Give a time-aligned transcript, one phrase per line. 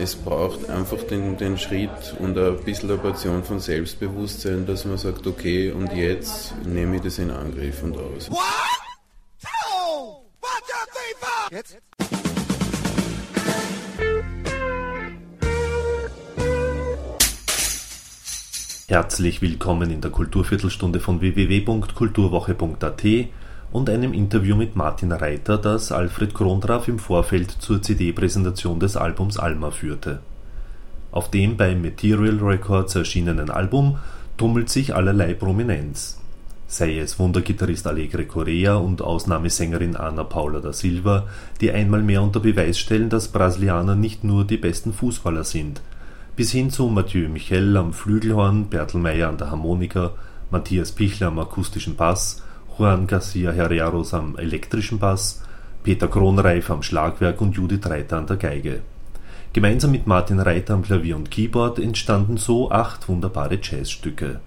[0.00, 4.96] es braucht einfach den, den Schritt und ein bisschen eine Portion von Selbstbewusstsein, dass man
[4.96, 8.30] sagt, okay, und jetzt nehme ich das in Angriff und aus.
[8.30, 8.38] One,
[9.42, 11.50] two, one, two, three, four.
[11.50, 11.76] Jetzt?
[18.88, 23.04] Herzlich willkommen in der Kulturviertelstunde von www.kulturwoche.at
[23.72, 29.38] und einem Interview mit Martin Reiter, das Alfred Krondraff im Vorfeld zur CD-Präsentation des Albums
[29.38, 30.20] Alma führte.
[31.12, 33.98] Auf dem bei Material Records erschienenen Album
[34.36, 36.18] tummelt sich allerlei Prominenz.
[36.66, 41.26] Sei es Wundergitarrist Alegre Correa und Ausnahmesängerin Ana Paula da Silva,
[41.60, 45.82] die einmal mehr unter Beweis stellen, dass Brasilianer nicht nur die besten Fußballer sind,
[46.36, 50.12] bis hin zu Mathieu Michel am Flügelhorn, Bertel Meyer an der Harmonika,
[50.50, 52.42] Matthias Pichler am akustischen Bass
[52.80, 55.42] Juan Garcia Herreros am elektrischen Bass,
[55.82, 58.80] Peter Kronreif am Schlagwerk und Judith Reiter an der Geige.
[59.52, 64.40] Gemeinsam mit Martin Reiter am Klavier und Keyboard entstanden so acht wunderbare Jazzstücke.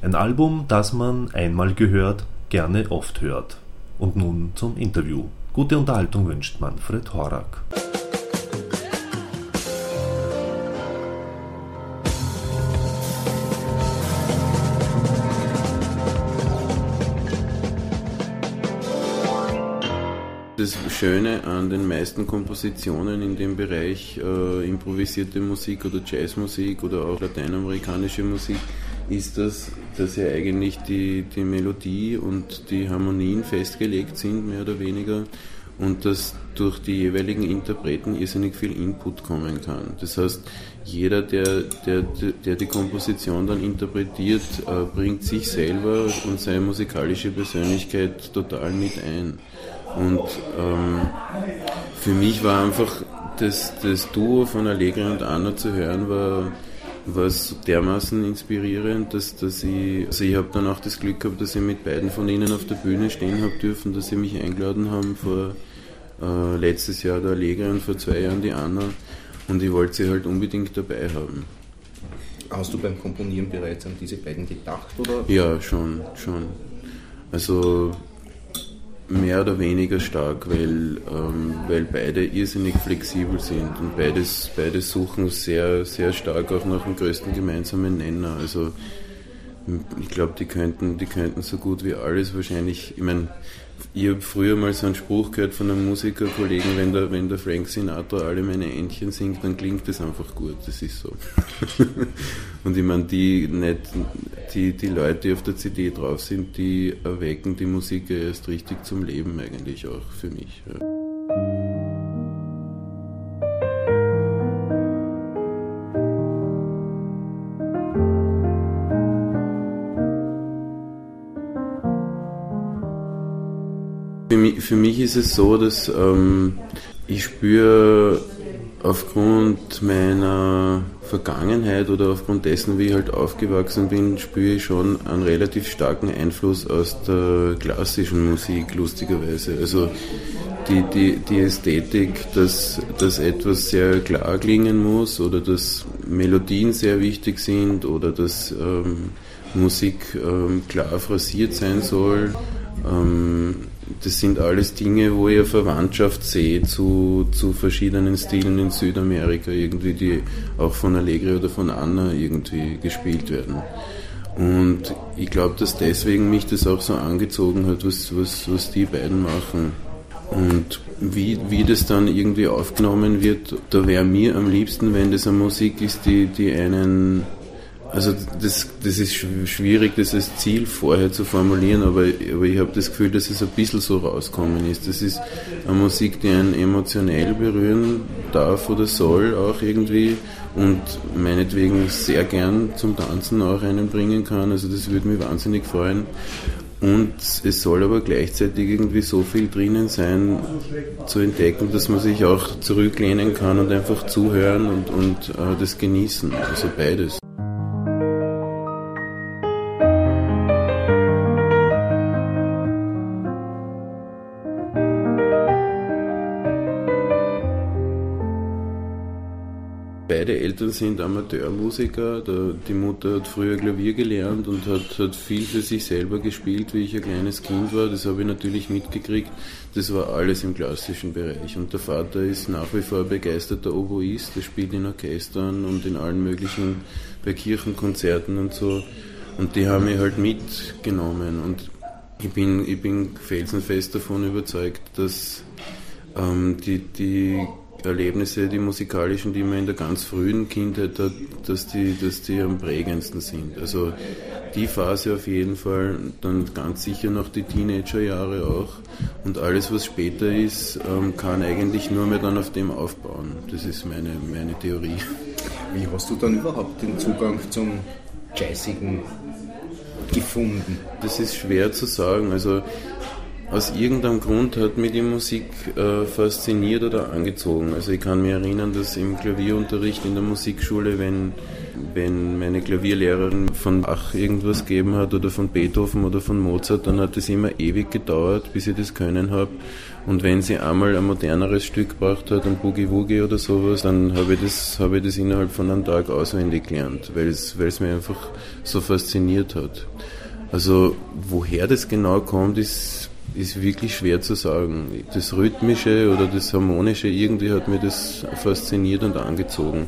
[0.00, 3.56] Ein Album, das man einmal gehört, gerne oft hört.
[3.98, 5.24] Und nun zum Interview.
[5.52, 7.62] Gute Unterhaltung wünscht Manfred Horak.
[20.66, 27.04] Das Schöne an den meisten Kompositionen in dem Bereich äh, improvisierte Musik oder Jazzmusik oder
[27.04, 28.56] auch lateinamerikanische Musik
[29.08, 34.80] ist, dass, dass ja eigentlich die, die Melodie und die Harmonien festgelegt sind, mehr oder
[34.80, 35.26] weniger,
[35.78, 39.94] und dass durch die jeweiligen Interpreten irrsinnig viel Input kommen kann.
[40.00, 40.40] Das heißt,
[40.84, 42.02] jeder, der, der,
[42.44, 48.92] der die Komposition dann interpretiert, äh, bringt sich selber und seine musikalische Persönlichkeit total mit
[49.02, 49.38] ein.
[49.96, 50.22] Und
[50.58, 51.00] ähm,
[51.96, 53.02] für mich war einfach
[53.38, 56.52] das, das Duo von Allegra und Anna zu hören, war,
[57.06, 61.40] war so dermaßen inspirierend, dass, dass ich, also ich habe dann auch das Glück gehabt,
[61.40, 64.42] dass ich mit beiden von ihnen auf der Bühne stehen habe dürfen, dass sie mich
[64.42, 65.54] eingeladen haben vor
[66.20, 68.82] äh, letztes Jahr der Allegra und vor zwei Jahren die Anna
[69.48, 71.44] und ich wollte sie halt unbedingt dabei haben.
[72.50, 74.88] Hast du beim Komponieren bereits an diese beiden gedacht?
[74.98, 75.24] Oder?
[75.28, 76.46] Ja, schon, schon.
[77.32, 77.92] Also
[79.08, 85.28] mehr oder weniger stark, weil, ähm, weil beide irrsinnig flexibel sind und beides, beide suchen
[85.28, 88.36] sehr, sehr stark auch nach dem größten gemeinsamen Nenner.
[88.40, 88.72] Also
[90.00, 93.28] ich glaube, die könnten, die könnten so gut wie alles wahrscheinlich, ich meine,
[93.94, 97.38] ich habe früher mal so einen Spruch gehört von einem Musikerkollegen, wenn der, wenn der
[97.38, 100.56] Frank Sinatra alle meine Entchen singt, dann klingt das einfach gut.
[100.66, 101.12] Das ist so.
[102.64, 103.80] Und ich meine, die, nicht,
[104.54, 108.84] die, die Leute, die auf der CD drauf sind, die erwecken die Musik erst richtig
[108.84, 110.62] zum Leben eigentlich auch für mich.
[110.68, 111.65] Ja.
[124.66, 126.58] Für mich, ist es so, dass ähm,
[127.06, 128.20] ich spüre
[128.82, 135.22] aufgrund meiner Vergangenheit oder aufgrund dessen, wie ich halt aufgewachsen bin, spüre ich schon einen
[135.22, 139.56] relativ starken Einfluss aus der klassischen Musik, lustigerweise.
[139.60, 139.88] Also
[140.68, 146.98] die, die, die Ästhetik, dass, dass etwas sehr klar klingen muss oder dass Melodien sehr
[146.98, 149.10] wichtig sind oder dass ähm,
[149.54, 152.34] Musik ähm, klar phrasiert sein soll.
[152.84, 153.54] Ähm,
[154.02, 159.92] das sind alles Dinge, wo ich Verwandtschaft sehe zu, zu verschiedenen Stilen in Südamerika, irgendwie,
[159.92, 160.22] die
[160.58, 163.56] auch von Allegri oder von Anna irgendwie gespielt werden.
[164.36, 168.84] Und ich glaube, dass deswegen mich das auch so angezogen hat, was, was, was die
[168.84, 169.72] beiden machen.
[170.30, 175.26] Und wie, wie das dann irgendwie aufgenommen wird, da wäre mir am liebsten, wenn das
[175.26, 177.22] eine Musik ist, die, die einen
[177.92, 182.70] also das, das ist schwierig, das als Ziel vorher zu formulieren, aber, aber ich habe
[182.74, 184.86] das Gefühl, dass es ein bisschen so rauskommen ist.
[184.88, 185.20] Das ist
[185.66, 188.02] eine Musik, die einen emotionell berühren
[188.32, 190.16] darf oder soll auch irgendwie
[190.54, 190.80] und
[191.14, 194.50] meinetwegen sehr gern zum Tanzen auch einbringen kann.
[194.50, 196.06] Also das würde mich wahnsinnig freuen.
[196.80, 200.38] Und es soll aber gleichzeitig irgendwie so viel drinnen sein,
[201.06, 205.78] zu entdecken, dass man sich auch zurücklehnen kann und einfach zuhören und, und äh, das
[205.78, 206.32] genießen.
[206.34, 207.18] Also beides.
[220.18, 222.22] Beide Eltern sind Amateurmusiker.
[222.66, 226.84] Die Mutter hat früher Klavier gelernt und hat, hat viel für sich selber gespielt, wie
[226.84, 227.88] ich ein kleines Kind war.
[227.88, 229.30] Das habe ich natürlich mitgekriegt.
[229.74, 231.58] Das war alles im klassischen Bereich.
[231.58, 234.34] Und der Vater ist nach wie vor begeisterter Oboist.
[234.36, 236.76] Der spielt in Orchestern und in allen möglichen,
[237.22, 238.82] bei Kirchenkonzerten und so.
[239.36, 241.42] Und die haben mich halt mitgenommen.
[241.44, 241.70] Und
[242.22, 245.42] ich bin, ich bin felsenfest davon überzeugt, dass
[246.16, 247.46] ähm, die, die
[247.86, 251.12] Erlebnisse, die musikalischen, die man in der ganz frühen Kindheit hat,
[251.46, 253.58] dass die, dass die am prägendsten sind.
[253.58, 253.92] Also
[254.54, 258.74] die Phase auf jeden Fall, dann ganz sicher noch die Teenagerjahre auch.
[259.24, 263.32] Und alles, was später ist, ähm, kann eigentlich nur mehr dann auf dem aufbauen.
[263.50, 264.96] Das ist meine, meine Theorie.
[265.74, 267.72] Wie hast du dann überhaupt den Zugang zum
[268.34, 269.02] Jazzigen
[270.12, 270.78] gefunden?
[271.02, 272.32] Das ist schwer zu sagen.
[272.32, 272.62] Also
[273.50, 275.44] aus irgendeinem Grund hat mich die Musik
[275.76, 277.74] äh, fasziniert oder angezogen.
[277.74, 281.32] Also ich kann mich erinnern, dass im Klavierunterricht in der Musikschule, wenn,
[281.94, 287.00] wenn meine Klavierlehrerin von Bach irgendwas gegeben hat oder von Beethoven oder von Mozart, dann
[287.00, 289.50] hat es immer ewig gedauert, bis ich das können habe.
[290.06, 294.16] Und wenn sie einmal ein moderneres Stück gebracht hat, ein Boogie Woogie oder sowas, dann
[294.16, 297.68] habe ich das, habe ich das innerhalb von einem Tag auswendig gelernt, weil es, weil
[297.68, 298.28] es mir einfach
[298.64, 299.86] so fasziniert hat.
[300.52, 300.96] Also
[301.28, 305.04] woher das genau kommt, ist ist wirklich schwer zu sagen.
[305.12, 309.86] Das Rhythmische oder das Harmonische, irgendwie hat mir das fasziniert und angezogen.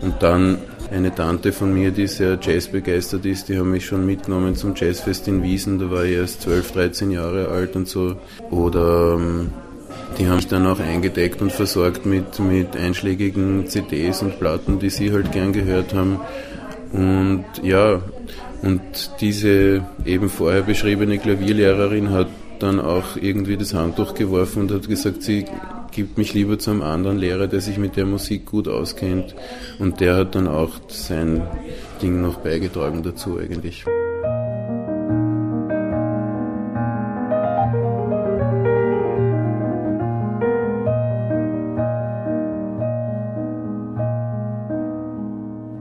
[0.00, 0.58] Und dann
[0.90, 5.28] eine Tante von mir, die sehr jazzbegeistert ist, die haben mich schon mitgenommen zum Jazzfest
[5.28, 8.16] in Wiesen, da war ich erst 12, 13 Jahre alt und so.
[8.50, 9.50] Oder ähm,
[10.18, 14.90] die haben mich dann auch eingedeckt und versorgt mit, mit einschlägigen CDs und Platten, die
[14.90, 16.20] sie halt gern gehört haben.
[16.92, 18.00] Und ja,
[18.62, 18.80] und
[19.20, 22.28] diese eben vorher beschriebene Klavierlehrerin hat
[22.62, 25.44] dann auch irgendwie das Handtuch geworfen und hat gesagt, sie
[25.90, 29.34] gibt mich lieber zu einem anderen Lehrer, der sich mit der Musik gut auskennt.
[29.78, 31.42] Und der hat dann auch sein
[32.02, 33.84] Ding noch beigetragen dazu eigentlich.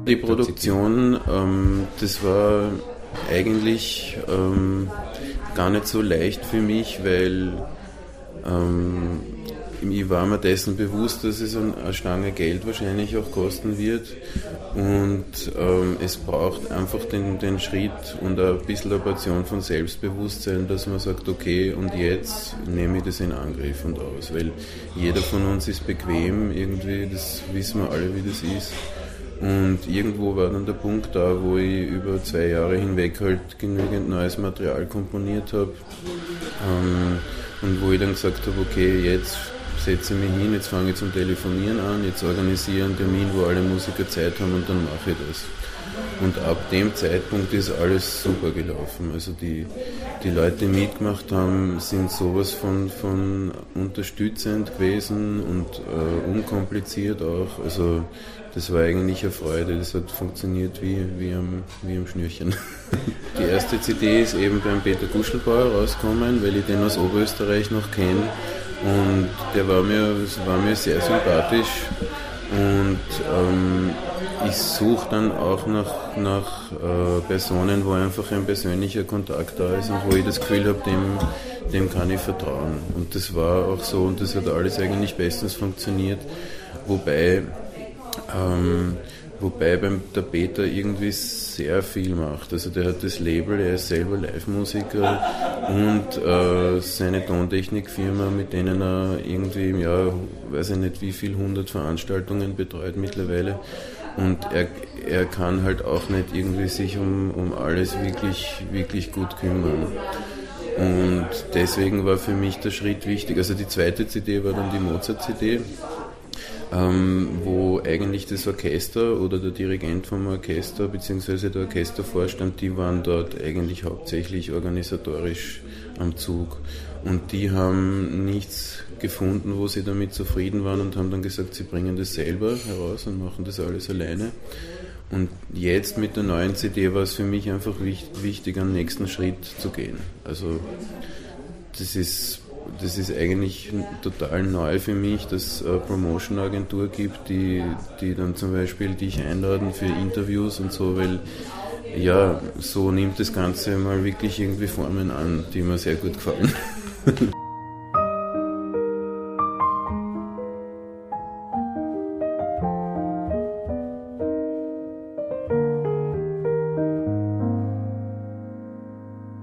[0.08, 2.72] Die Produktion, ähm, das war
[3.30, 4.90] eigentlich ähm,
[5.58, 7.52] gar nicht so leicht für mich, weil
[8.46, 9.20] ähm,
[9.82, 14.08] ich war mir dessen bewusst, dass es eine Stange Geld wahrscheinlich auch kosten wird.
[14.76, 20.68] Und ähm, es braucht einfach den, den Schritt und ein bisschen eine Portion von Selbstbewusstsein,
[20.68, 24.52] dass man sagt, okay, und jetzt nehme ich das in Angriff und aus, weil
[24.96, 28.74] jeder von uns ist bequem irgendwie, das wissen wir alle, wie das ist
[29.42, 34.10] und irgendwo war dann der Punkt da, wo ich über zwei Jahre hinweg halt genügend
[34.10, 35.74] neues Material komponiert habe.
[36.68, 37.20] Ähm,
[37.62, 39.38] und wo ich dann gesagt habe, okay, jetzt
[39.84, 43.46] setze ich mich hin, jetzt fange ich zum Telefonieren an, jetzt organisiere einen Termin, wo
[43.46, 45.44] alle Musiker Zeit haben und dann mache ich das.
[46.22, 49.12] Und ab dem Zeitpunkt ist alles super gelaufen.
[49.14, 49.68] Also die,
[50.24, 57.64] die Leute, die mitgemacht haben, sind sowas von, von unterstützend gewesen und äh, unkompliziert auch.
[57.64, 58.04] Also
[58.56, 62.56] das war eigentlich eine Freude, das hat funktioniert wie, wie, am, wie am Schnürchen.
[63.40, 67.92] Die erste CD ist eben beim Peter Guschelbauer rausgekommen, weil ich den aus Oberösterreich noch
[67.92, 68.24] kenne
[68.84, 70.16] und der war mir,
[70.46, 71.68] war mir sehr sympathisch
[72.52, 73.00] und
[73.32, 73.92] ähm,
[74.46, 79.90] ich suche dann auch nach, nach äh, Personen, wo einfach ein persönlicher Kontakt da ist
[79.90, 81.18] und wo ich das Gefühl habe, dem,
[81.74, 82.78] dem kann ich vertrauen.
[82.96, 86.20] Und das war auch so und das hat alles eigentlich bestens funktioniert.
[86.86, 87.44] Wobei
[88.36, 88.98] ähm,
[89.40, 92.54] wobei beim der Peter irgendwie sehr viel macht.
[92.54, 95.22] Also der hat das Label, er ist selber Live-Musiker
[95.70, 100.14] und äh, seine Tontechnikfirma, mit denen er irgendwie im Jahr,
[100.50, 103.60] weiß ich nicht wie viel, 100 Veranstaltungen betreut mittlerweile.
[104.18, 104.68] Und er,
[105.08, 109.88] er kann halt auch nicht irgendwie sich um, um alles wirklich, wirklich gut kümmern.
[110.78, 113.38] Und deswegen war für mich der Schritt wichtig.
[113.38, 115.62] Also die zweite CD war dann die Mozart-CD
[116.72, 121.50] ähm, wo eigentlich das Orchester oder der Dirigent vom Orchester bzw.
[121.50, 125.62] der Orchestervorstand, die waren dort eigentlich hauptsächlich organisatorisch
[125.98, 126.58] am Zug.
[127.06, 131.64] Und die haben nichts gefunden, wo sie damit zufrieden waren und haben dann gesagt, sie
[131.64, 134.32] bringen das selber heraus und machen das alles alleine.
[135.10, 139.46] Und jetzt mit der neuen CD war es für mich einfach wichtig, einen nächsten Schritt
[139.46, 139.98] zu gehen.
[140.26, 140.60] Also
[141.78, 142.42] das ist
[142.82, 147.64] das ist eigentlich total neu für mich, dass es eine Promotion-Agentur gibt, die,
[148.02, 151.20] die dann zum Beispiel dich einladen für Interviews und so, weil
[151.98, 156.52] ja, so nimmt das Ganze mal wirklich irgendwie Formen an, die mir sehr gut gefallen.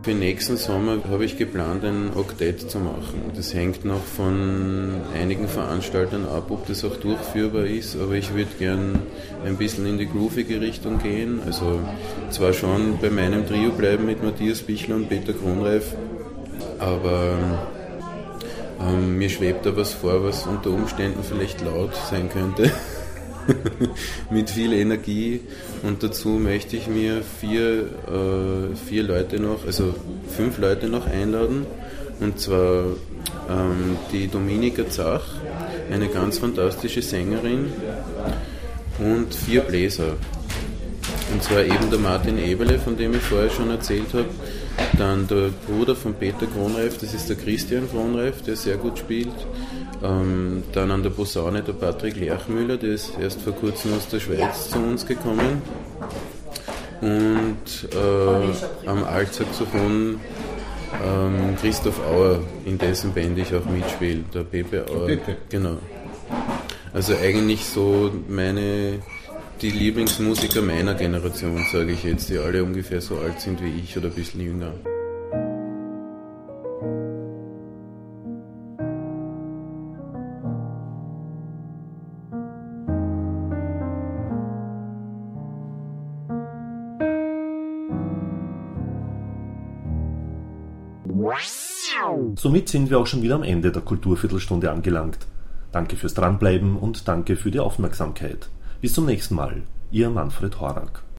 [0.04, 3.32] Für nächsten Sommer habe ich geplant, ein Oktett zu machen.
[3.34, 8.50] Das hängt noch von einigen Veranstaltern ab, ob das auch durchführbar ist, aber ich würde
[8.58, 8.98] gern
[9.46, 11.40] ein bisschen in die groovige Richtung gehen.
[11.46, 11.80] Also
[12.28, 15.96] zwar schon bei meinem Trio bleiben mit Matthias Bichler und Peter Kronreif,
[16.78, 17.38] aber
[18.86, 22.70] ähm, mir schwebt da was vor, was unter Umständen vielleicht laut sein könnte.
[24.30, 25.40] mit viel Energie
[25.82, 29.94] und dazu möchte ich mir vier, äh, vier Leute noch, also
[30.36, 31.66] fünf Leute noch einladen
[32.20, 32.84] und zwar
[33.48, 35.22] ähm, die Dominika Zach,
[35.90, 37.72] eine ganz fantastische Sängerin
[38.98, 40.16] und vier Bläser.
[41.32, 44.28] Und zwar eben der Martin Eberle, von dem ich vorher schon erzählt habe,
[44.98, 49.34] dann der Bruder von Peter Kronreif, das ist der Christian Kronreif, der sehr gut spielt.
[50.04, 54.20] Ähm, dann an der Posaune der Patrick Lerchmüller, der ist erst vor kurzem aus der
[54.20, 55.62] Schweiz zu uns gekommen.
[57.00, 60.20] Und äh, am Altsaxophon
[61.02, 65.06] ähm, Christoph Auer, in dessen Band ich auch mitspiele, der Pepe Auer.
[65.06, 65.36] Pepe.
[65.48, 65.78] Genau.
[66.92, 69.00] Also eigentlich so meine
[69.62, 73.96] die Lieblingsmusiker meiner Generation, sage ich jetzt, die alle ungefähr so alt sind wie ich
[73.96, 74.74] oder ein bisschen jünger.
[92.36, 95.18] Somit sind wir auch schon wieder am Ende der Kulturviertelstunde angelangt.
[95.72, 98.48] Danke fürs Dranbleiben und danke für die Aufmerksamkeit.
[98.80, 99.62] Bis zum nächsten Mal.
[99.90, 101.04] Ihr Manfred Horak.